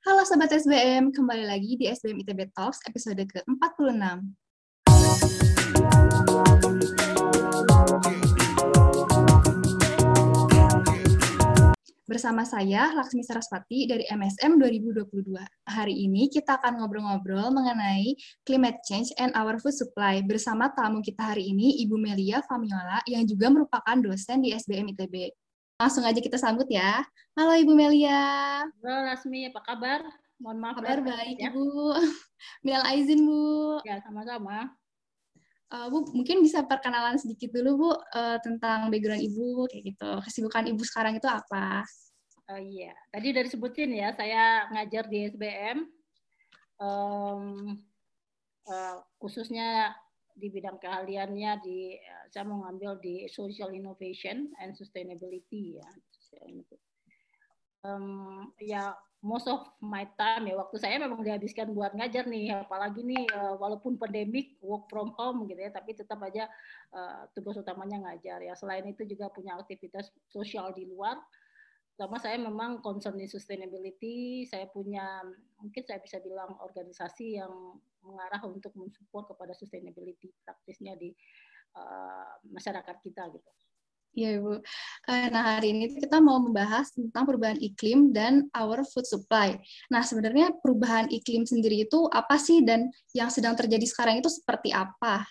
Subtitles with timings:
[0.00, 4.32] Halo Sobat SBM, kembali lagi di SBM ITB Talks episode ke-46.
[12.08, 15.36] Bersama saya, Laksmi Saraswati dari MSM 2022.
[15.68, 18.16] Hari ini kita akan ngobrol-ngobrol mengenai
[18.48, 23.28] climate change and our food supply bersama tamu kita hari ini, Ibu Melia Famiola, yang
[23.28, 25.28] juga merupakan dosen di SBM ITB.
[25.80, 27.00] Langsung aja kita sambut ya.
[27.32, 28.68] Halo Ibu Melia.
[28.68, 30.04] Halo Lasmi, apa kabar?
[30.36, 30.76] Mohon maaf.
[30.76, 31.48] Kabar baik ya.
[31.48, 31.96] Ibu.
[32.68, 33.80] Minal aizin Bu.
[33.88, 34.76] Ya, sama-sama.
[35.72, 40.10] Uh, Bu, mungkin bisa perkenalan sedikit dulu Bu uh, tentang background Ibu kayak gitu.
[40.28, 41.80] Kesibukan Ibu sekarang itu apa?
[42.52, 45.80] Oh iya, tadi dari sebutin ya, saya ngajar di SBM,
[46.76, 47.72] um,
[48.68, 49.96] uh, khususnya
[50.36, 51.98] di bidang keahliannya di
[52.30, 55.90] saya mau ngambil di social innovation and sustainability ya.
[57.80, 63.04] Um, ya most of my time ya waktu saya memang dihabiskan buat ngajar nih apalagi
[63.04, 66.48] nih uh, walaupun pandemik work from home gitu ya tapi tetap aja
[66.96, 71.20] uh, tugas utamanya ngajar ya selain itu juga punya aktivitas sosial di luar
[71.92, 75.20] pertama saya memang concern di sustainability saya punya
[75.60, 81.12] mungkin saya bisa bilang organisasi yang mengarah untuk mensupport kepada sustainability praktisnya di
[81.76, 83.50] uh, masyarakat kita gitu
[84.10, 84.58] Iya, Ibu.
[85.30, 89.54] Nah, hari ini kita mau membahas tentang perubahan iklim dan our food supply.
[89.86, 94.74] Nah, sebenarnya perubahan iklim sendiri itu apa sih dan yang sedang terjadi sekarang itu seperti
[94.74, 95.22] apa?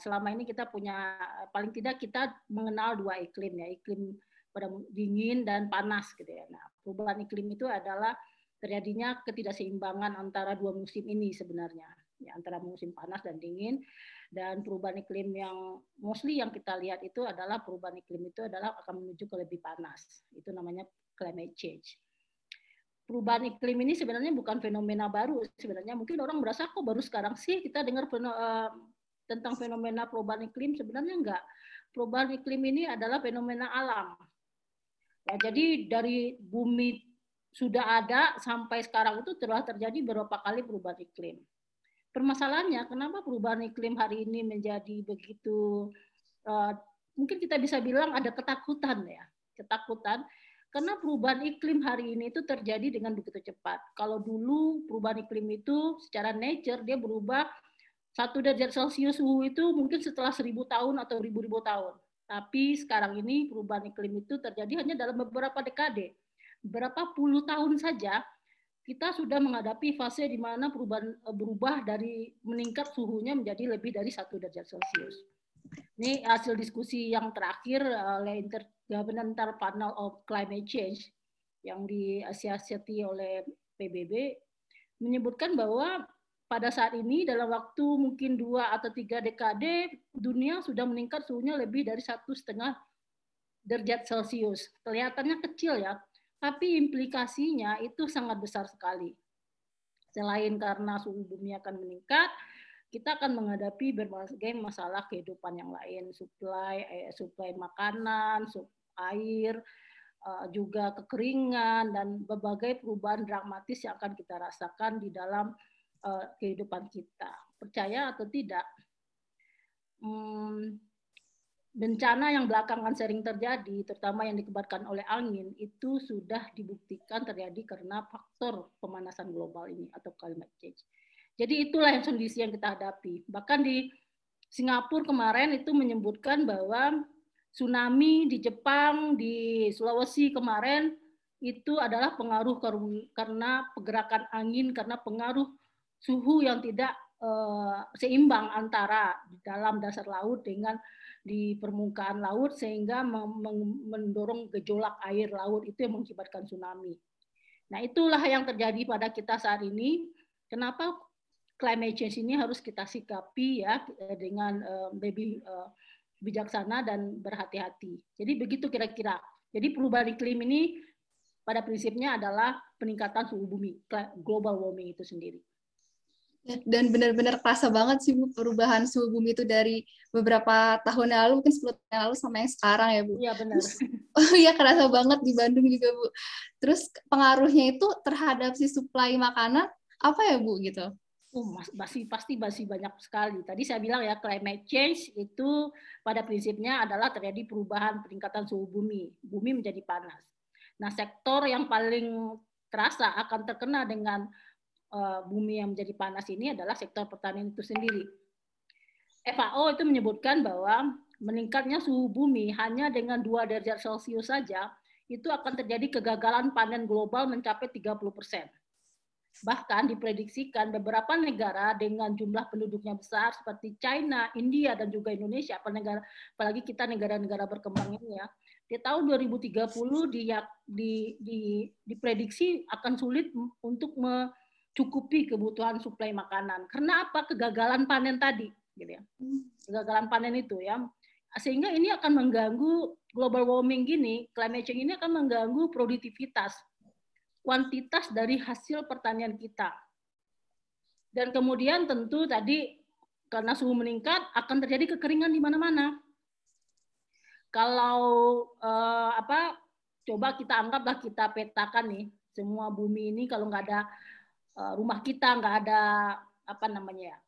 [0.00, 1.12] Selama ini kita punya,
[1.52, 4.16] paling tidak kita mengenal dua iklim ya, iklim
[4.48, 6.48] pada dingin dan panas gitu ya.
[6.48, 8.16] Nah, perubahan iklim itu adalah
[8.60, 11.88] terjadinya ketidakseimbangan antara dua musim ini sebenarnya,
[12.20, 13.80] ya, antara musim panas dan dingin
[14.30, 19.02] dan perubahan iklim yang mostly yang kita lihat itu adalah perubahan iklim itu adalah akan
[19.02, 20.22] menuju ke lebih panas.
[20.30, 20.86] Itu namanya
[21.18, 21.98] climate change.
[23.10, 25.42] Perubahan iklim ini sebenarnya bukan fenomena baru.
[25.58, 28.70] Sebenarnya mungkin orang merasa kok baru sekarang sih kita dengar uh,
[29.26, 30.78] tentang fenomena perubahan iklim.
[30.78, 31.42] Sebenarnya enggak.
[31.90, 34.14] Perubahan iklim ini adalah fenomena alam.
[35.26, 37.09] Ya, jadi dari bumi
[37.50, 41.36] sudah ada sampai sekarang itu telah terjadi beberapa kali perubahan iklim
[42.14, 45.90] permasalahannya kenapa perubahan iklim hari ini menjadi begitu
[46.46, 46.72] uh,
[47.18, 49.24] mungkin kita bisa bilang ada ketakutan ya
[49.58, 50.22] ketakutan
[50.70, 53.82] karena perubahan iklim hari ini itu terjadi dengan begitu cepat.
[53.98, 57.42] Kalau dulu perubahan iklim itu secara nature dia berubah
[58.14, 61.98] satu derajat Celcius suhu itu mungkin setelah seribu tahun atau ribu-ribu tahun.
[62.30, 66.14] Tapi sekarang ini perubahan iklim itu terjadi hanya dalam beberapa dekade.
[66.60, 68.24] Berapa puluh tahun saja
[68.84, 74.10] kita sudah menghadapi fase di mana perubahan eh, berubah dari meningkat suhunya menjadi lebih dari
[74.10, 75.16] satu derajat Celcius.
[76.00, 81.06] Ini hasil diskusi yang terakhir eh, oleh Intergovernmental Panel of Climate Change
[81.60, 83.44] yang diasiasati oleh
[83.76, 84.36] PBB
[85.00, 86.04] menyebutkan bahwa
[86.50, 91.86] pada saat ini dalam waktu mungkin dua atau tiga dekade dunia sudah meningkat suhunya lebih
[91.86, 92.74] dari satu setengah
[93.62, 94.66] derajat Celcius.
[94.82, 95.94] Kelihatannya kecil ya,
[96.40, 99.12] tapi implikasinya itu sangat besar sekali.
[100.10, 102.32] Selain karena suhu bumi akan meningkat,
[102.90, 108.50] kita akan menghadapi berbagai masalah kehidupan yang lain, supply, eh, supply makanan,
[109.14, 109.62] air,
[110.26, 115.54] eh, juga kekeringan dan berbagai perubahan dramatis yang akan kita rasakan di dalam
[116.00, 117.30] eh, kehidupan kita.
[117.60, 118.64] Percaya atau tidak?
[120.00, 120.80] Hmm,
[121.70, 128.02] bencana yang belakangan sering terjadi, terutama yang dikebatkan oleh angin, itu sudah dibuktikan terjadi karena
[128.10, 130.82] faktor pemanasan global ini atau climate change.
[131.38, 133.24] Jadi itulah yang kondisi yang kita hadapi.
[133.30, 133.88] Bahkan di
[134.50, 137.06] Singapura kemarin itu menyebutkan bahwa
[137.54, 140.90] tsunami di Jepang, di Sulawesi kemarin
[141.40, 142.58] itu adalah pengaruh
[143.14, 145.46] karena pergerakan angin, karena pengaruh
[146.02, 146.92] suhu yang tidak
[147.22, 150.76] uh, seimbang antara di dalam dasar laut dengan
[151.20, 156.96] di permukaan laut sehingga mendorong gejolak air laut itu yang mengakibatkan tsunami.
[157.70, 160.10] Nah, itulah yang terjadi pada kita saat ini.
[160.50, 160.96] Kenapa
[161.54, 163.84] climate change ini harus kita sikapi ya
[164.18, 165.70] dengan uh, lebih uh,
[166.18, 168.00] bijaksana dan berhati-hati.
[168.18, 169.20] Jadi begitu kira-kira.
[169.52, 170.80] Jadi perubahan iklim ini
[171.44, 173.76] pada prinsipnya adalah peningkatan suhu bumi,
[174.22, 175.40] global warming itu sendiri.
[176.44, 181.34] Dan benar-benar kerasa banget sih Bu perubahan suhu bumi itu dari beberapa tahun yang lalu,
[181.44, 183.14] mungkin 10 tahun yang lalu sama yang sekarang ya Bu.
[183.20, 183.58] Iya benar.
[184.18, 186.06] oh iya kerasa banget di Bandung juga Bu.
[186.58, 186.80] Terus
[187.12, 189.68] pengaruhnya itu terhadap si supply makanan
[190.00, 190.90] apa ya Bu gitu?
[191.30, 191.46] Oh,
[191.78, 193.46] masih pasti masih banyak sekali.
[193.46, 195.70] Tadi saya bilang ya climate change itu
[196.02, 199.14] pada prinsipnya adalah terjadi perubahan peningkatan suhu bumi.
[199.22, 200.18] Bumi menjadi panas.
[200.82, 202.34] Nah, sektor yang paling
[202.66, 204.26] terasa akan terkena dengan
[204.92, 208.06] uh, bumi yang menjadi panas ini adalah sektor pertanian itu sendiri.
[209.24, 214.72] FAO itu menyebutkan bahwa meningkatnya suhu bumi hanya dengan 2 derajat Celcius saja
[215.10, 218.46] itu akan terjadi kegagalan panen global mencapai 30 persen.
[219.40, 226.62] Bahkan diprediksikan beberapa negara dengan jumlah penduduknya besar seperti China, India, dan juga Indonesia, apalagi
[226.66, 228.26] kita negara-negara berkembang ini ya,
[228.66, 229.70] di tahun 2030
[230.10, 230.22] di,
[230.66, 231.40] di, di,
[231.86, 233.30] diprediksi akan sulit
[233.62, 233.94] untuk
[234.80, 236.64] mencukupi kebutuhan suplai makanan.
[236.72, 237.28] Karena apa?
[237.28, 238.48] Kegagalan panen tadi,
[238.80, 239.02] gitu ya.
[239.68, 240.80] Kegagalan panen itu ya.
[241.36, 246.56] Sehingga ini akan mengganggu global warming gini, climate change ini akan mengganggu produktivitas,
[247.44, 249.68] kuantitas dari hasil pertanian kita.
[251.12, 252.80] Dan kemudian tentu tadi
[253.28, 256.00] karena suhu meningkat akan terjadi kekeringan di mana-mana.
[257.52, 257.98] Kalau
[258.62, 259.58] eh, apa
[260.06, 263.86] coba kita anggaplah kita petakan nih semua bumi ini kalau nggak ada
[264.54, 265.82] rumah kita nggak ada
[266.46, 267.18] apa namanya ya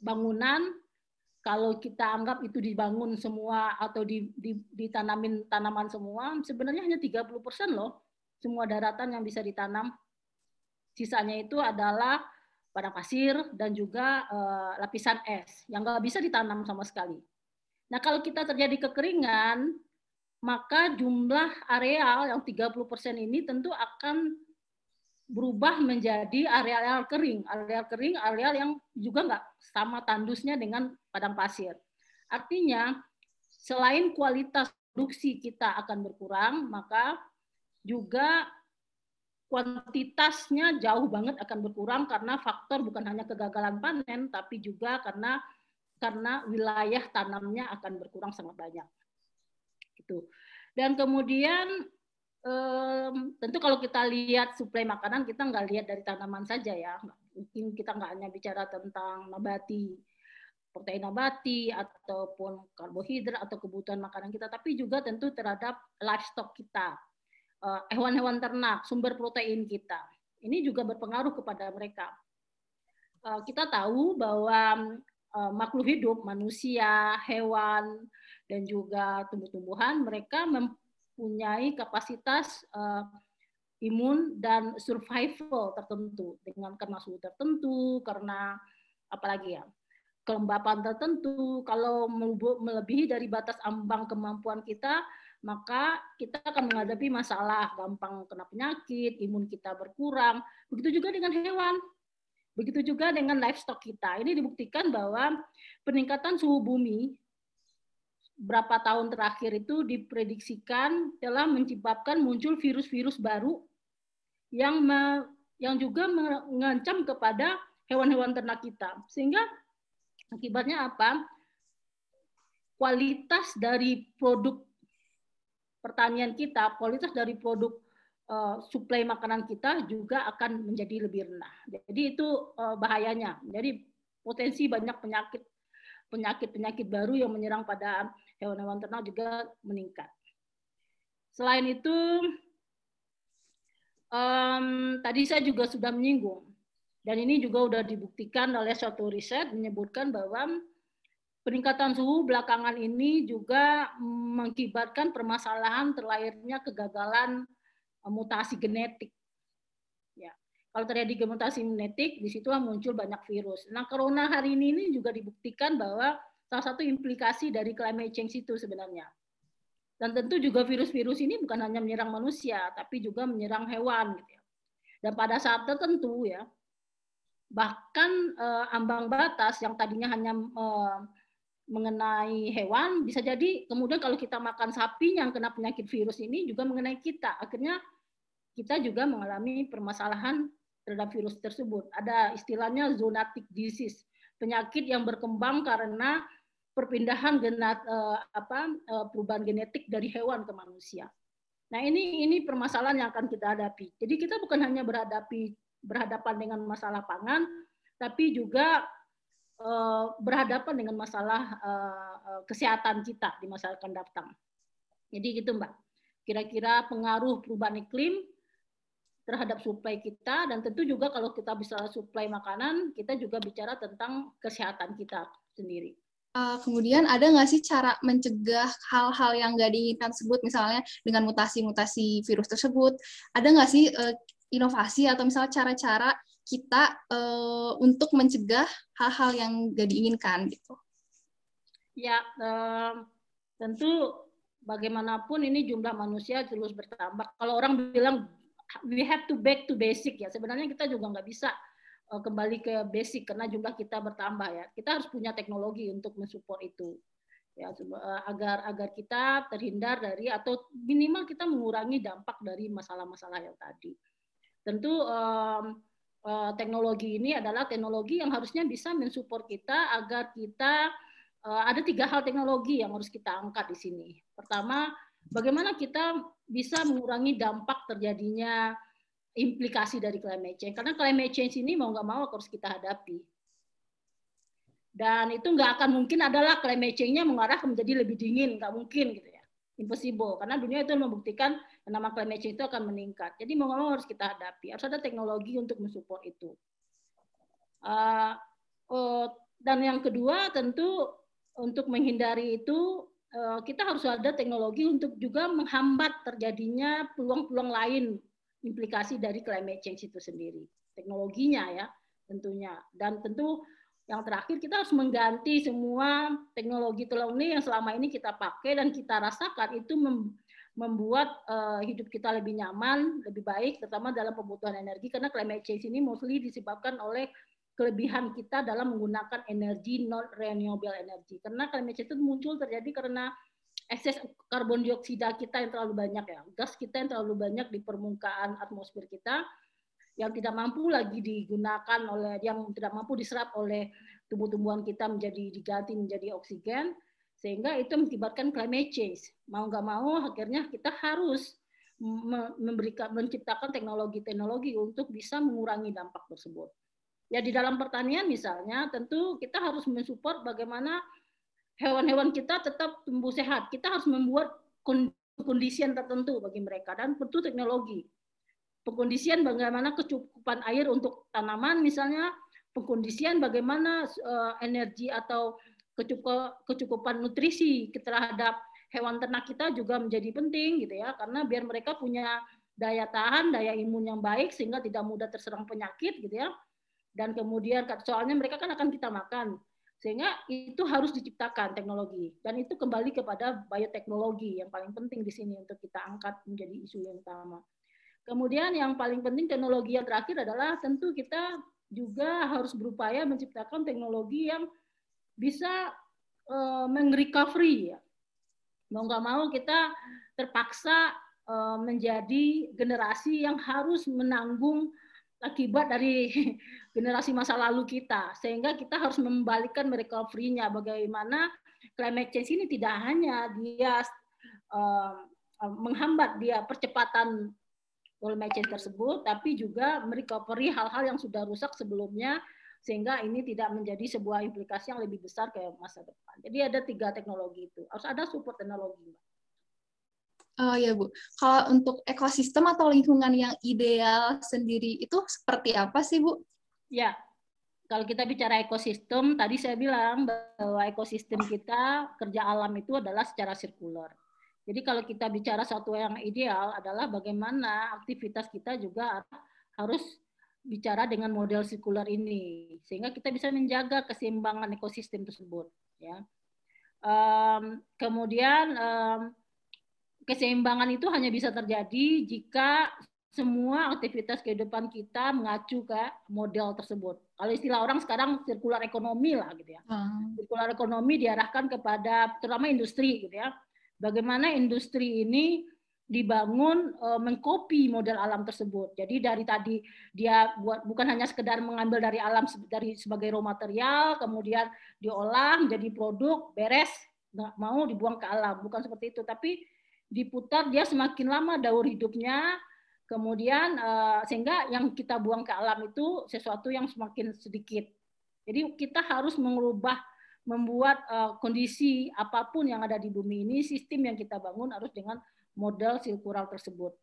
[0.00, 0.80] bangunan
[1.40, 7.32] kalau kita anggap itu dibangun semua atau di, di, ditanamin tanaman semua, sebenarnya hanya 30%
[7.72, 8.04] loh
[8.40, 9.88] semua daratan yang bisa ditanam.
[10.92, 12.20] Sisanya itu adalah
[12.76, 17.16] pada pasir dan juga uh, lapisan es yang nggak bisa ditanam sama sekali.
[17.88, 19.80] Nah kalau kita terjadi kekeringan,
[20.44, 22.76] maka jumlah areal yang 30%
[23.16, 24.36] ini tentu akan
[25.30, 27.40] berubah menjadi areal-areal kering.
[27.46, 31.78] Areal kering, areal yang juga nggak sama tandusnya dengan padang pasir.
[32.26, 32.98] Artinya,
[33.50, 37.18] selain kualitas produksi kita akan berkurang, maka
[37.86, 38.50] juga
[39.50, 45.42] kuantitasnya jauh banget akan berkurang karena faktor bukan hanya kegagalan panen, tapi juga karena
[46.00, 48.86] karena wilayah tanamnya akan berkurang sangat banyak.
[49.98, 50.26] Itu.
[50.72, 51.86] Dan kemudian
[52.44, 56.96] um, tentu kalau kita lihat suplai makanan kita nggak lihat dari tanaman saja ya.
[57.36, 59.96] Mungkin kita nggak hanya bicara tentang nabati
[60.70, 66.94] protein nabati ataupun karbohidrat atau kebutuhan makanan kita tapi juga tentu terhadap livestock kita.
[67.60, 70.00] Uh, hewan-hewan ternak sumber protein kita.
[70.40, 72.08] Ini juga berpengaruh kepada mereka.
[73.20, 74.96] Uh, kita tahu bahwa
[75.36, 78.08] uh, makhluk hidup manusia hewan
[78.48, 80.48] dan juga tumbuh-tumbuhan mereka
[81.20, 83.04] mempunyai kapasitas uh,
[83.84, 88.56] imun dan survival tertentu dengan karena suhu tertentu, karena
[89.12, 89.64] apalagi ya
[90.24, 91.60] kelembapan tertentu.
[91.68, 92.08] Kalau
[92.64, 95.04] melebihi dari batas ambang kemampuan kita,
[95.44, 100.40] maka kita akan menghadapi masalah gampang kena penyakit, imun kita berkurang.
[100.72, 101.76] Begitu juga dengan hewan.
[102.56, 104.24] Begitu juga dengan livestock kita.
[104.24, 105.36] Ini dibuktikan bahwa
[105.84, 107.12] peningkatan suhu bumi
[108.40, 113.60] berapa tahun terakhir itu diprediksikan telah menyebabkan muncul virus-virus baru
[114.48, 115.28] yang me,
[115.60, 118.96] yang juga mengancam kepada hewan-hewan ternak kita.
[119.12, 119.44] Sehingga
[120.32, 121.20] akibatnya apa?
[122.80, 124.56] Kualitas dari produk
[125.84, 127.76] pertanian kita, kualitas dari produk
[128.32, 131.54] uh, suplai makanan kita juga akan menjadi lebih rendah.
[131.68, 132.24] Jadi itu
[132.56, 133.36] uh, bahayanya.
[133.44, 133.84] Jadi
[134.24, 135.44] potensi banyak penyakit
[136.10, 138.10] penyakit-penyakit baru yang menyerang pada
[138.42, 140.10] hewan-hewan ternak juga meningkat.
[141.30, 141.96] Selain itu,
[144.10, 146.50] um, tadi saya juga sudah menyinggung,
[147.00, 150.60] dan ini juga sudah dibuktikan oleh suatu riset menyebutkan bahwa
[151.46, 157.48] peningkatan suhu belakangan ini juga mengakibatkan permasalahan terlahirnya kegagalan
[158.04, 159.14] eh, mutasi genetik.
[160.70, 163.66] Kalau terjadi mutasi genetik, di situ muncul banyak virus.
[163.74, 166.14] Nah, corona hari ini, ini juga dibuktikan bahwa
[166.46, 169.02] salah satu implikasi dari climate change itu sebenarnya.
[169.98, 174.14] Dan tentu juga virus-virus ini bukan hanya menyerang manusia, tapi juga menyerang hewan.
[174.14, 174.42] Gitu ya.
[175.02, 176.46] Dan pada saat tertentu ya,
[177.50, 180.98] bahkan eh, ambang batas yang tadinya hanya eh,
[181.70, 186.62] mengenai hewan, bisa jadi kemudian kalau kita makan sapi yang kena penyakit virus ini juga
[186.62, 187.38] mengenai kita.
[187.42, 187.78] Akhirnya
[188.54, 190.50] kita juga mengalami permasalahan
[190.90, 191.86] terhadap virus tersebut.
[191.94, 194.02] Ada istilahnya zoonotic disease,
[194.42, 196.26] penyakit yang berkembang karena
[196.74, 201.06] perpindahan genat uh, apa uh, perubahan genetik dari hewan ke manusia.
[201.70, 203.94] Nah, ini ini permasalahan yang akan kita hadapi.
[203.94, 207.46] Jadi kita bukan hanya berhadapi berhadapan dengan masalah pangan,
[207.94, 208.82] tapi juga
[209.62, 214.28] uh, berhadapan dengan masalah uh, kesehatan kita di masa akan datang.
[215.14, 215.72] Jadi gitu, Mbak.
[216.26, 218.22] Kira-kira pengaruh perubahan iklim
[219.28, 224.34] terhadap suplai kita dan tentu juga kalau kita bisa suplai makanan, kita juga bicara tentang
[224.42, 225.94] kesehatan kita sendiri.
[226.30, 232.22] Uh, kemudian ada nggak sih cara mencegah hal-hal yang nggak diinginkan tersebut, misalnya dengan mutasi-mutasi
[232.22, 232.94] virus tersebut?
[233.34, 234.14] Ada nggak sih uh,
[234.54, 236.10] inovasi atau misalnya cara-cara
[236.46, 238.66] kita uh, untuk mencegah
[238.98, 240.74] hal-hal yang gak diinginkan gitu.
[241.94, 243.06] Ya, um,
[243.54, 244.18] tentu
[244.66, 247.38] bagaimanapun ini jumlah manusia terus bertambah.
[247.38, 248.26] Kalau orang bilang
[248.86, 251.50] we have to back to basic ya, sebenarnya kita juga nggak bisa
[252.10, 254.64] uh, kembali ke basic karena jumlah kita bertambah ya.
[254.74, 256.98] Kita harus punya teknologi untuk mensupport itu
[257.58, 257.74] ya
[258.30, 263.92] agar agar kita terhindar dari atau minimal kita mengurangi dampak dari masalah-masalah yang tadi.
[264.64, 265.76] Tentu um,
[266.24, 270.88] uh, teknologi ini adalah teknologi yang harusnya bisa mensupport kita agar kita
[271.44, 274.10] uh, ada tiga hal teknologi yang harus kita angkat di sini.
[274.32, 274.92] Pertama,
[275.28, 278.74] bagaimana kita bisa mengurangi dampak terjadinya
[279.36, 280.74] implikasi dari climate change.
[280.74, 283.22] Karena climate change ini mau nggak mau harus kita hadapi.
[284.90, 289.28] Dan itu nggak akan mungkin adalah climate change-nya mengarah menjadi lebih dingin, nggak mungkin gitu
[289.30, 289.44] ya.
[289.80, 291.56] Impossible, karena dunia itu membuktikan
[291.88, 293.38] nama climate change itu akan meningkat.
[293.38, 296.50] Jadi mau nggak mau harus kita hadapi, harus ada teknologi untuk mensupport itu.
[297.80, 298.36] Uh,
[298.92, 299.26] uh,
[299.62, 301.08] dan yang kedua tentu
[301.56, 303.08] untuk menghindari itu
[303.62, 308.04] kita harus ada teknologi untuk juga menghambat terjadinya peluang-peluang lain
[308.66, 310.66] implikasi dari climate change itu sendiri.
[310.98, 311.86] Teknologinya ya
[312.26, 312.74] tentunya.
[312.90, 313.62] Dan tentu
[314.10, 319.22] yang terakhir kita harus mengganti semua teknologi ini yang selama ini kita pakai dan kita
[319.22, 319.94] rasakan itu
[320.74, 325.86] membuat uh, hidup kita lebih nyaman, lebih baik, terutama dalam kebutuhan energi karena climate change
[325.86, 327.30] ini mostly disebabkan oleh
[327.80, 331.40] kelebihan kita dalam menggunakan energi non renewable energy.
[331.40, 333.32] Karena climate change itu muncul terjadi karena
[333.88, 334.20] ekses
[334.52, 339.08] karbon dioksida kita yang terlalu banyak ya, gas kita yang terlalu banyak di permukaan atmosfer
[339.08, 339.48] kita
[340.20, 343.88] yang tidak mampu lagi digunakan oleh yang tidak mampu diserap oleh
[344.28, 346.92] tumbuh-tumbuhan kita menjadi diganti menjadi oksigen
[347.40, 349.32] sehingga itu mengakibatkan climate change.
[349.48, 351.56] Mau nggak mau akhirnya kita harus
[352.60, 356.68] memberikan menciptakan teknologi-teknologi untuk bisa mengurangi dampak tersebut
[357.30, 360.98] ya di dalam pertanian misalnya tentu kita harus mensupport bagaimana
[361.78, 364.50] hewan-hewan kita tetap tumbuh sehat kita harus membuat
[365.40, 368.04] kondisi yang tertentu bagi mereka dan tentu teknologi
[368.84, 372.32] pengkondisian bagaimana kecukupan air untuk tanaman misalnya,
[372.72, 375.58] pengkondisian bagaimana uh, energi atau
[376.64, 378.56] kecukupan nutrisi terhadap
[378.88, 382.40] hewan ternak kita juga menjadi penting gitu ya karena biar mereka punya
[382.72, 386.48] daya tahan, daya imun yang baik sehingga tidak mudah terserang penyakit gitu ya.
[387.10, 389.58] Dan kemudian soalnya mereka kan akan kita makan.
[390.00, 395.52] Sehingga itu harus diciptakan teknologi dan itu kembali kepada bioteknologi yang paling penting di sini
[395.60, 397.60] untuk kita angkat menjadi isu yang utama.
[398.24, 401.60] Kemudian yang paling penting teknologi yang terakhir adalah tentu kita
[401.92, 404.64] juga harus berupaya menciptakan teknologi yang
[405.36, 405.92] bisa
[406.48, 407.98] uh, mengrecovery ya.
[408.88, 409.92] Mau nggak mau kita
[410.32, 411.12] terpaksa
[411.44, 414.88] uh, menjadi generasi yang harus menanggung
[415.40, 416.30] akibat dari
[416.90, 421.46] generasi masa lalu kita sehingga kita harus membalikan recovery-nya bagaimana
[421.94, 424.02] climate change ini tidak hanya dia
[424.74, 425.14] uh,
[425.60, 427.52] menghambat dia percepatan
[428.20, 432.36] climate change tersebut, tapi juga merecovery hal-hal yang sudah rusak sebelumnya,
[432.84, 436.36] sehingga ini tidak menjadi sebuah implikasi yang lebih besar ke masa depan.
[436.44, 439.16] Jadi ada tiga teknologi itu, harus ada support teknologi.
[440.60, 441.08] Oh ya Bu,
[441.40, 446.36] kalau untuk ekosistem atau lingkungan yang ideal sendiri itu seperti apa sih Bu?
[446.90, 447.14] Ya,
[447.86, 453.54] kalau kita bicara ekosistem, tadi saya bilang bahwa ekosistem kita kerja alam itu adalah secara
[453.54, 454.10] sirkular.
[454.66, 459.22] Jadi kalau kita bicara satu yang ideal adalah bagaimana aktivitas kita juga
[459.78, 460.02] harus
[460.60, 466.20] bicara dengan model sirkular ini sehingga kita bisa menjaga keseimbangan ekosistem tersebut ya
[467.00, 469.20] um, kemudian um,
[470.28, 472.92] keseimbangan itu hanya bisa terjadi jika
[473.30, 477.22] semua aktivitas kehidupan kita mengacu ke model tersebut.
[477.38, 479.82] Kalau istilah orang sekarang sirkular ekonomi lah gitu ya.
[479.86, 480.34] Hmm.
[480.34, 483.54] Sirkular ekonomi diarahkan kepada terutama industri gitu ya
[484.00, 485.68] bagaimana industri ini
[486.10, 488.98] dibangun e, mengkopi model alam tersebut.
[488.98, 489.78] Jadi dari tadi
[490.10, 494.66] dia buat bukan hanya sekedar mengambil dari alam dari sebagai raw material, kemudian
[494.98, 496.90] diolah menjadi produk, beres,
[497.30, 499.22] nggak mau dibuang ke alam, bukan seperti itu.
[499.22, 499.62] Tapi
[500.10, 502.58] diputar dia semakin lama daur hidupnya,
[503.10, 503.90] kemudian e,
[504.30, 507.82] sehingga yang kita buang ke alam itu sesuatu yang semakin sedikit.
[508.46, 509.98] Jadi kita harus mengubah
[510.48, 514.88] membuat uh, kondisi apa pun yang ada di bumi ini, sistem yang kita bangun harus
[514.90, 515.20] dengan
[515.54, 516.96] model sirkular tersebut.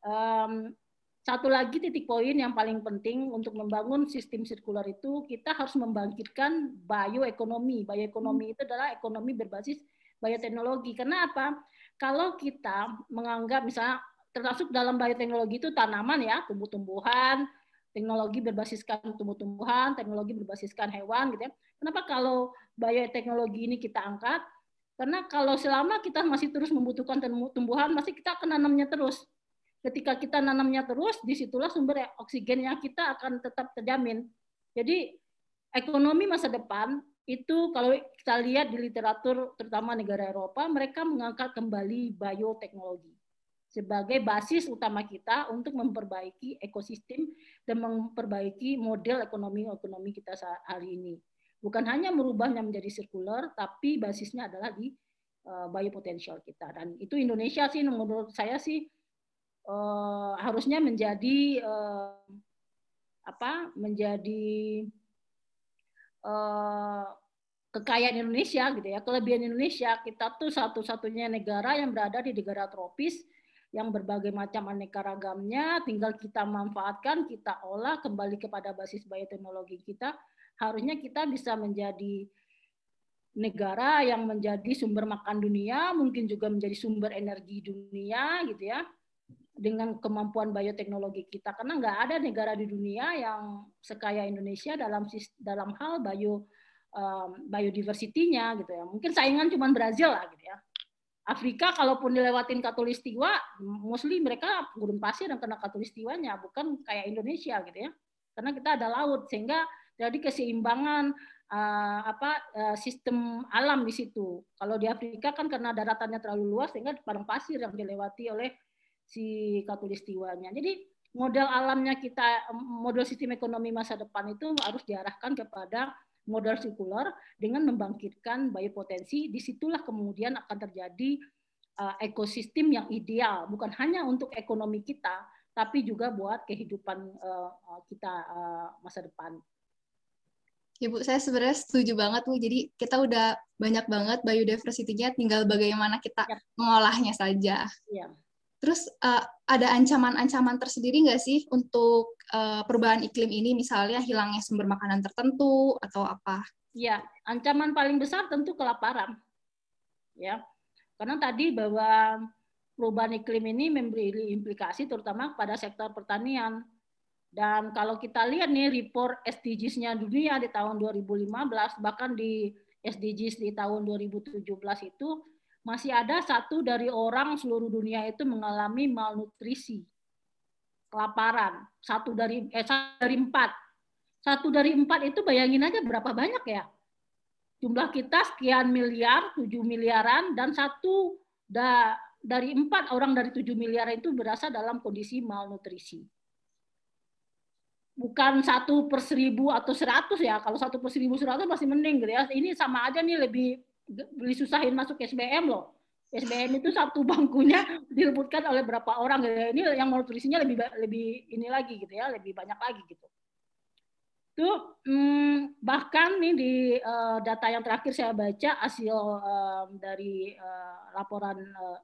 [0.00, 0.72] Um,
[1.20, 6.80] satu lagi titik poin yang paling penting untuk membangun sistem sirkular itu kita harus membangkitkan
[6.88, 7.84] bioekonomi.
[7.84, 9.84] Bioekonomi itu adalah ekonomi berbasis
[10.16, 10.96] bioteknologi.
[10.96, 11.60] Karena apa?
[12.00, 17.46] Kalau kita menganggap misalnya termasuk dalam bioteknologi itu tanaman ya, tumbuh-tumbuhan,
[17.90, 21.52] teknologi berbasiskan tumbuh-tumbuhan, teknologi berbasiskan hewan gitu ya.
[21.82, 24.42] Kenapa kalau bioteknologi ini kita angkat?
[24.94, 27.18] Karena kalau selama kita masih terus membutuhkan
[27.56, 29.24] tumbuhan, masih kita akan nanamnya terus.
[29.80, 34.28] Ketika kita nanamnya terus, di situlah sumber oksigennya kita akan tetap terjamin.
[34.76, 35.16] Jadi
[35.72, 42.12] ekonomi masa depan itu kalau kita lihat di literatur terutama negara Eropa, mereka mengangkat kembali
[42.20, 43.19] bioteknologi
[43.70, 47.30] sebagai basis utama kita untuk memperbaiki ekosistem
[47.62, 50.34] dan memperbaiki model ekonomi-ekonomi kita
[50.66, 51.14] hari ini
[51.60, 54.90] bukan hanya merubahnya menjadi sirkular, tapi basisnya adalah di
[55.46, 56.72] uh, biopotensial kita.
[56.72, 58.88] Dan itu Indonesia sih menurut saya sih
[59.68, 62.16] uh, harusnya menjadi uh,
[63.28, 63.70] apa?
[63.76, 64.88] Menjadi
[67.72, 69.96] kekayaan Indonesia gitu ya, kelebihan Indonesia.
[70.04, 73.24] Kita tuh satu-satunya negara yang berada di negara tropis
[73.70, 80.18] yang berbagai macam aneka ragamnya, tinggal kita manfaatkan, kita olah kembali kepada basis bioteknologi kita
[80.60, 82.28] harusnya kita bisa menjadi
[83.32, 88.84] negara yang menjadi sumber makan dunia, mungkin juga menjadi sumber energi dunia gitu ya,
[89.56, 91.56] dengan kemampuan bioteknologi kita.
[91.56, 95.08] Karena nggak ada negara di dunia yang sekaya Indonesia dalam
[95.40, 96.44] dalam hal bio
[96.92, 98.84] um, biodiversity-nya gitu ya.
[98.84, 100.58] Mungkin saingan cuma Brazil lah gitu ya.
[101.30, 103.30] Afrika kalaupun dilewatin katulistiwa,
[103.62, 107.90] mostly mereka gurun pasir dan kena katulistiwanya, bukan kayak Indonesia gitu ya.
[108.34, 109.62] Karena kita ada laut sehingga
[109.94, 111.14] jadi keseimbangan
[111.54, 114.42] uh, apa uh, sistem alam di situ.
[114.58, 118.50] Kalau di Afrika kan karena daratannya terlalu luas sehingga padang pasir yang dilewati oleh
[119.06, 120.50] si katulistiwanya.
[120.50, 120.82] Jadi
[121.14, 125.94] model alamnya kita model sistem ekonomi masa depan itu harus diarahkan kepada
[126.30, 129.26] model sirkular dengan membangkitkan biopotensi.
[129.28, 131.18] Di situlah kemudian akan terjadi
[131.82, 137.50] uh, ekosistem yang ideal, bukan hanya untuk ekonomi kita, tapi juga buat kehidupan uh,
[137.90, 139.34] kita uh, masa depan.
[140.80, 142.40] Ya Bu, saya sebenarnya setuju banget Bu.
[142.40, 146.40] Jadi kita udah banyak banget biodiversity-nya, tinggal bagaimana kita ya.
[146.56, 147.68] mengolahnya saja.
[147.92, 148.06] Ya.
[148.60, 154.68] Terus uh, ada ancaman-ancaman tersendiri nggak sih untuk uh, perubahan iklim ini, misalnya hilangnya sumber
[154.68, 156.44] makanan tertentu atau apa?
[156.76, 159.16] Ya, ancaman paling besar tentu kelaparan.
[160.12, 160.44] Ya,
[161.00, 162.20] karena tadi bahwa
[162.76, 166.60] perubahan iklim ini memberi implikasi terutama pada sektor pertanian
[167.30, 172.50] dan kalau kita lihat nih report SDGs-nya dunia di tahun 2015, bahkan di
[172.82, 174.42] SDGs di tahun 2017
[174.90, 175.08] itu
[175.60, 179.84] masih ada satu dari orang seluruh dunia itu mengalami malnutrisi,
[180.88, 181.68] kelaparan.
[181.80, 183.50] Satu dari eh satu dari empat,
[184.24, 186.64] satu dari empat itu bayangin aja berapa banyak ya?
[187.60, 193.92] Jumlah kita sekian miliar, tujuh miliaran, dan satu da, dari empat orang dari tujuh miliar
[193.92, 196.00] itu berasal dalam kondisi malnutrisi
[198.00, 200.40] bukan satu per seribu atau seratus ya.
[200.40, 202.24] Kalau satu per seribu seratus masih mending gitu ya.
[202.32, 205.74] Ini sama aja nih lebih lebih susahin masuk SBM loh.
[206.10, 207.62] SBM itu satu bangkunya
[207.96, 209.50] direbutkan oleh berapa orang ya.
[209.54, 213.06] Ini yang mau tulisnya lebih lebih ini lagi gitu ya, lebih banyak lagi gitu.
[214.34, 220.96] Tuh hmm, bahkan nih di uh, data yang terakhir saya baca hasil uh, dari uh,
[220.96, 221.78] laporan uh,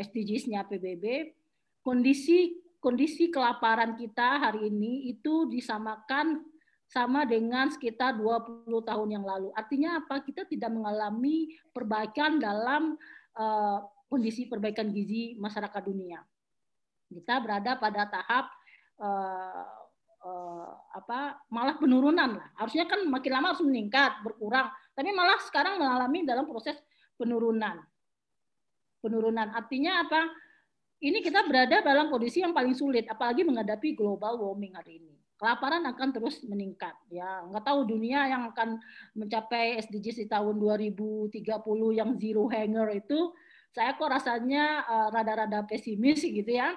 [0.00, 1.32] SDGs-nya PBB,
[1.80, 6.38] kondisi kondisi kelaparan kita hari ini itu disamakan
[6.86, 9.50] sama dengan sekitar 20 tahun yang lalu.
[9.52, 10.22] Artinya apa?
[10.22, 12.94] Kita tidak mengalami perbaikan dalam
[13.34, 16.22] uh, kondisi perbaikan gizi masyarakat dunia.
[17.10, 18.46] Kita berada pada tahap
[19.02, 19.66] uh,
[20.22, 21.42] uh, apa?
[21.50, 22.48] malah penurunan lah.
[22.54, 24.70] Harusnya kan makin lama harus meningkat, berkurang.
[24.94, 26.78] Tapi malah sekarang mengalami dalam proses
[27.18, 27.82] penurunan.
[29.02, 30.46] Penurunan artinya apa?
[30.96, 35.15] ini kita berada dalam kondisi yang paling sulit, apalagi menghadapi global warming hari ini.
[35.36, 36.96] Kelaparan akan terus meningkat.
[37.12, 38.80] Ya, nggak tahu dunia yang akan
[39.12, 41.44] mencapai SDGs di tahun 2030
[41.92, 43.36] yang zero hanger itu,
[43.76, 46.72] saya kok rasanya uh, rada-rada pesimis gitu ya.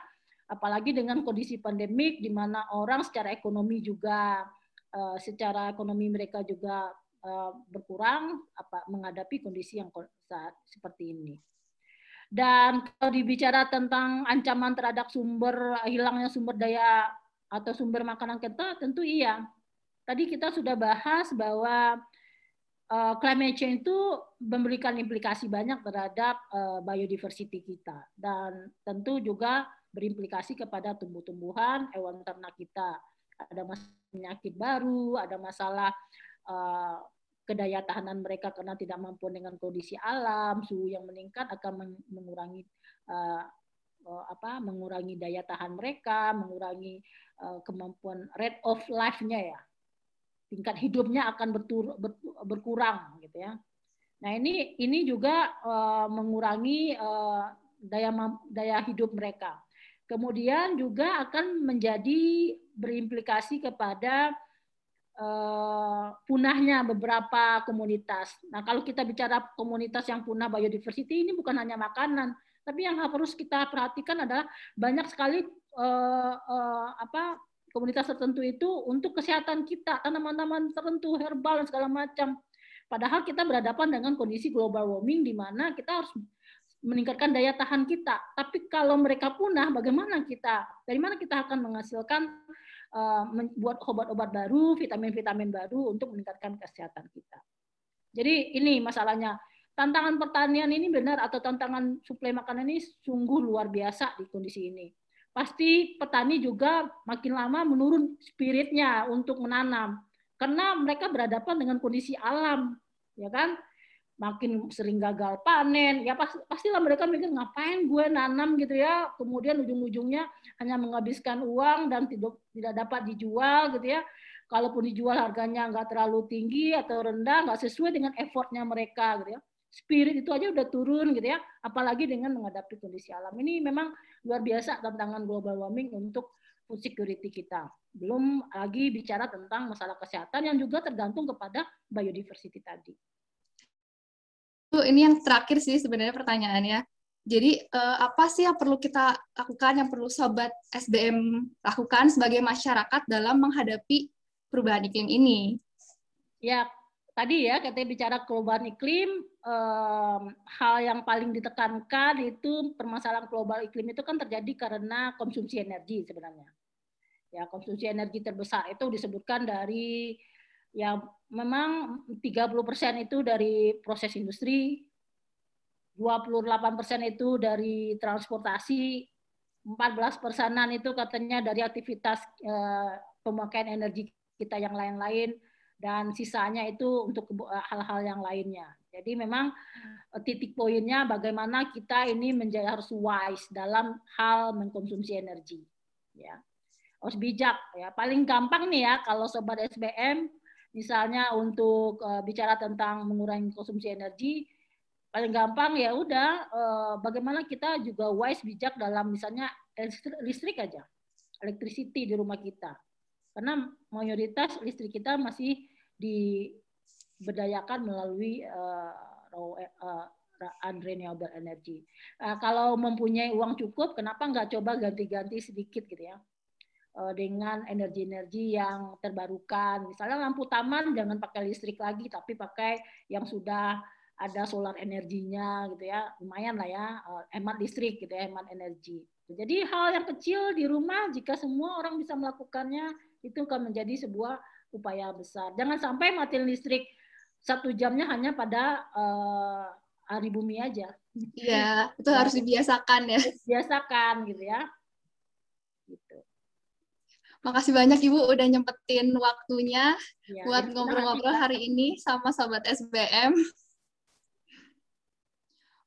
[0.52, 4.44] Apalagi dengan kondisi pandemik di mana orang secara ekonomi juga
[4.92, 6.92] uh, secara ekonomi mereka juga
[7.24, 9.88] uh, berkurang apa menghadapi kondisi yang
[10.28, 11.40] saat seperti ini.
[12.30, 17.10] Dan kalau dibicara tentang ancaman terhadap sumber hilangnya sumber daya
[17.50, 19.42] atau sumber makanan kita, tentu iya.
[20.06, 21.98] Tadi kita sudah bahas bahwa
[22.90, 23.98] uh, climate change itu
[24.42, 32.54] memberikan implikasi banyak terhadap uh, biodiversity kita dan tentu juga berimplikasi kepada tumbuh-tumbuhan, hewan ternak
[32.58, 33.02] kita.
[33.50, 35.92] Ada masalah penyakit baru, ada masalah
[36.46, 36.98] uh,
[37.50, 42.62] kedaya tahanan mereka karena tidak mampu dengan kondisi alam, suhu yang meningkat akan mengurangi
[43.10, 43.42] uh,
[44.08, 47.02] apa mengurangi daya tahan mereka, mengurangi
[47.44, 49.60] uh, kemampuan rate of life-nya ya.
[50.50, 53.54] Tingkat hidupnya akan bertur, ber, berkurang gitu ya.
[54.20, 56.98] Nah, ini ini juga uh, mengurangi
[57.80, 58.12] daya
[58.50, 59.62] daya hidup mereka.
[60.10, 64.34] Kemudian juga akan menjadi berimplikasi kepada
[66.24, 68.40] punahnya beberapa komunitas.
[68.48, 72.32] Nah, kalau kita bicara komunitas yang punah biodiversity ini bukan hanya makanan,
[72.70, 74.46] tapi yang harus kita perhatikan adalah
[74.78, 75.42] banyak sekali
[75.74, 77.42] uh, uh, apa
[77.74, 82.38] komunitas tertentu itu untuk kesehatan kita, tanaman-tanaman tertentu, herbal dan segala macam.
[82.90, 86.10] Padahal kita berhadapan dengan kondisi global warming di mana kita harus
[86.82, 88.18] meningkatkan daya tahan kita.
[88.34, 90.66] Tapi kalau mereka punah, bagaimana kita?
[90.86, 92.22] Dari mana kita akan menghasilkan
[92.90, 97.38] Eh, membuat obat-obat baru, vitamin-vitamin baru untuk meningkatkan kesehatan kita.
[98.18, 99.38] Jadi ini masalahnya.
[99.80, 104.92] Tantangan pertanian ini benar atau tantangan suplai makanan ini sungguh luar biasa di kondisi ini.
[105.32, 110.04] Pasti petani juga makin lama menurun spiritnya untuk menanam
[110.36, 112.76] karena mereka berhadapan dengan kondisi alam,
[113.16, 113.56] ya kan?
[114.20, 119.64] makin sering gagal panen ya pasti pastilah mereka mikir ngapain gue nanam gitu ya kemudian
[119.64, 120.28] ujung-ujungnya
[120.60, 124.04] hanya menghabiskan uang dan tidak tidak dapat dijual gitu ya
[124.52, 129.42] kalaupun dijual harganya nggak terlalu tinggi atau rendah nggak sesuai dengan effortnya mereka gitu ya
[129.70, 133.94] spirit itu aja udah turun gitu ya apalagi dengan menghadapi kondisi alam ini memang
[134.26, 140.50] luar biasa tantangan global warming untuk food security kita belum lagi bicara tentang masalah kesehatan
[140.50, 142.94] yang juga tergantung kepada biodiversity tadi
[144.86, 146.80] ini yang terakhir sih sebenarnya pertanyaannya.
[147.30, 153.06] Jadi uh, apa sih yang perlu kita lakukan, yang perlu sobat SBM lakukan sebagai masyarakat
[153.06, 154.10] dalam menghadapi
[154.50, 155.40] perubahan iklim ini?
[156.42, 156.66] Ya,
[157.20, 159.12] tadi ya kita bicara perubahan iklim,
[159.44, 166.08] um, hal yang paling ditekankan itu permasalahan global iklim itu kan terjadi karena konsumsi energi
[166.08, 166.48] sebenarnya.
[167.36, 170.16] Ya, konsumsi energi terbesar itu disebutkan dari
[170.72, 170.96] ya
[171.28, 174.88] memang 30% itu dari proses industri,
[176.00, 179.04] 28% itu dari transportasi,
[179.68, 184.08] 14 persenan itu katanya dari aktivitas eh, pemakaian energi
[184.40, 185.36] kita yang lain-lain,
[185.80, 187.32] dan sisanya itu untuk
[187.72, 188.68] hal-hal yang lainnya.
[188.92, 189.56] Jadi memang
[190.14, 195.64] eh, titik poinnya bagaimana kita ini menjadi harus wise dalam hal mengkonsumsi energi.
[196.12, 196.36] Ya,
[197.00, 197.56] harus bijak.
[197.80, 200.28] Ya, paling gampang nih ya kalau sobat SBM
[200.70, 204.46] misalnya untuk uh, bicara tentang mengurangi konsumsi energi
[205.10, 209.50] paling gampang ya udah uh, bagaimana kita juga wise bijak dalam misalnya
[210.22, 210.86] listrik aja
[211.42, 212.78] electricity di rumah kita
[213.40, 215.64] karena mayoritas listrik kita masih
[215.96, 218.92] diberdayakan melalui uh,
[221.40, 221.88] energy.
[222.20, 226.20] Uh, kalau mempunyai uang cukup, kenapa nggak coba ganti-ganti sedikit gitu ya?
[227.16, 229.88] Dengan energi-energi yang terbarukan.
[229.88, 232.76] Misalnya lampu taman jangan pakai listrik lagi, tapi pakai
[233.08, 233.80] yang sudah
[234.20, 237.00] ada solar energinya gitu ya, lumayan lah ya,
[237.32, 239.08] hemat listrik gitu ya, hemat energi.
[239.30, 244.42] Jadi hal yang kecil di rumah jika semua orang bisa melakukannya itu akan menjadi sebuah
[244.74, 245.54] upaya besar.
[245.54, 246.90] Jangan sampai mati listrik
[247.40, 249.70] satu jamnya hanya pada uh,
[250.10, 250.90] hari bumi aja.
[251.38, 253.22] Iya, itu harus dibiasakan ya.
[253.46, 254.62] Biasakan gitu ya.
[257.40, 259.96] Makasih banyak Ibu udah nyempetin waktunya
[260.28, 263.32] ya, buat ngobrol-ngobrol ya, hari ini sama Sobat SBM.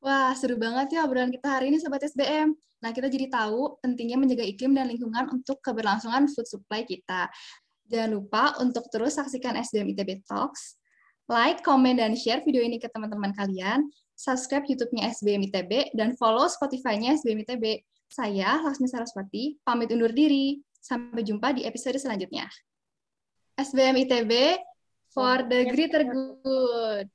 [0.02, 2.50] Wah, seru banget ya obrolan kita hari ini Sobat SBM.
[2.82, 7.30] Nah, kita jadi tahu pentingnya menjaga iklim dan lingkungan untuk keberlangsungan food supply kita.
[7.86, 10.82] Jangan lupa untuk terus saksikan SBM ITB Talks,
[11.30, 13.86] like, komen, dan share video ini ke teman-teman kalian,
[14.18, 17.86] subscribe YouTube-nya SBM ITB, dan follow Spotify-nya SBM ITB.
[18.10, 20.58] Saya, Laksmi Saraswati, pamit undur diri.
[20.82, 22.50] Sampai jumpa di episode selanjutnya.
[23.54, 24.58] SBM ITB
[25.14, 27.06] for the greater good.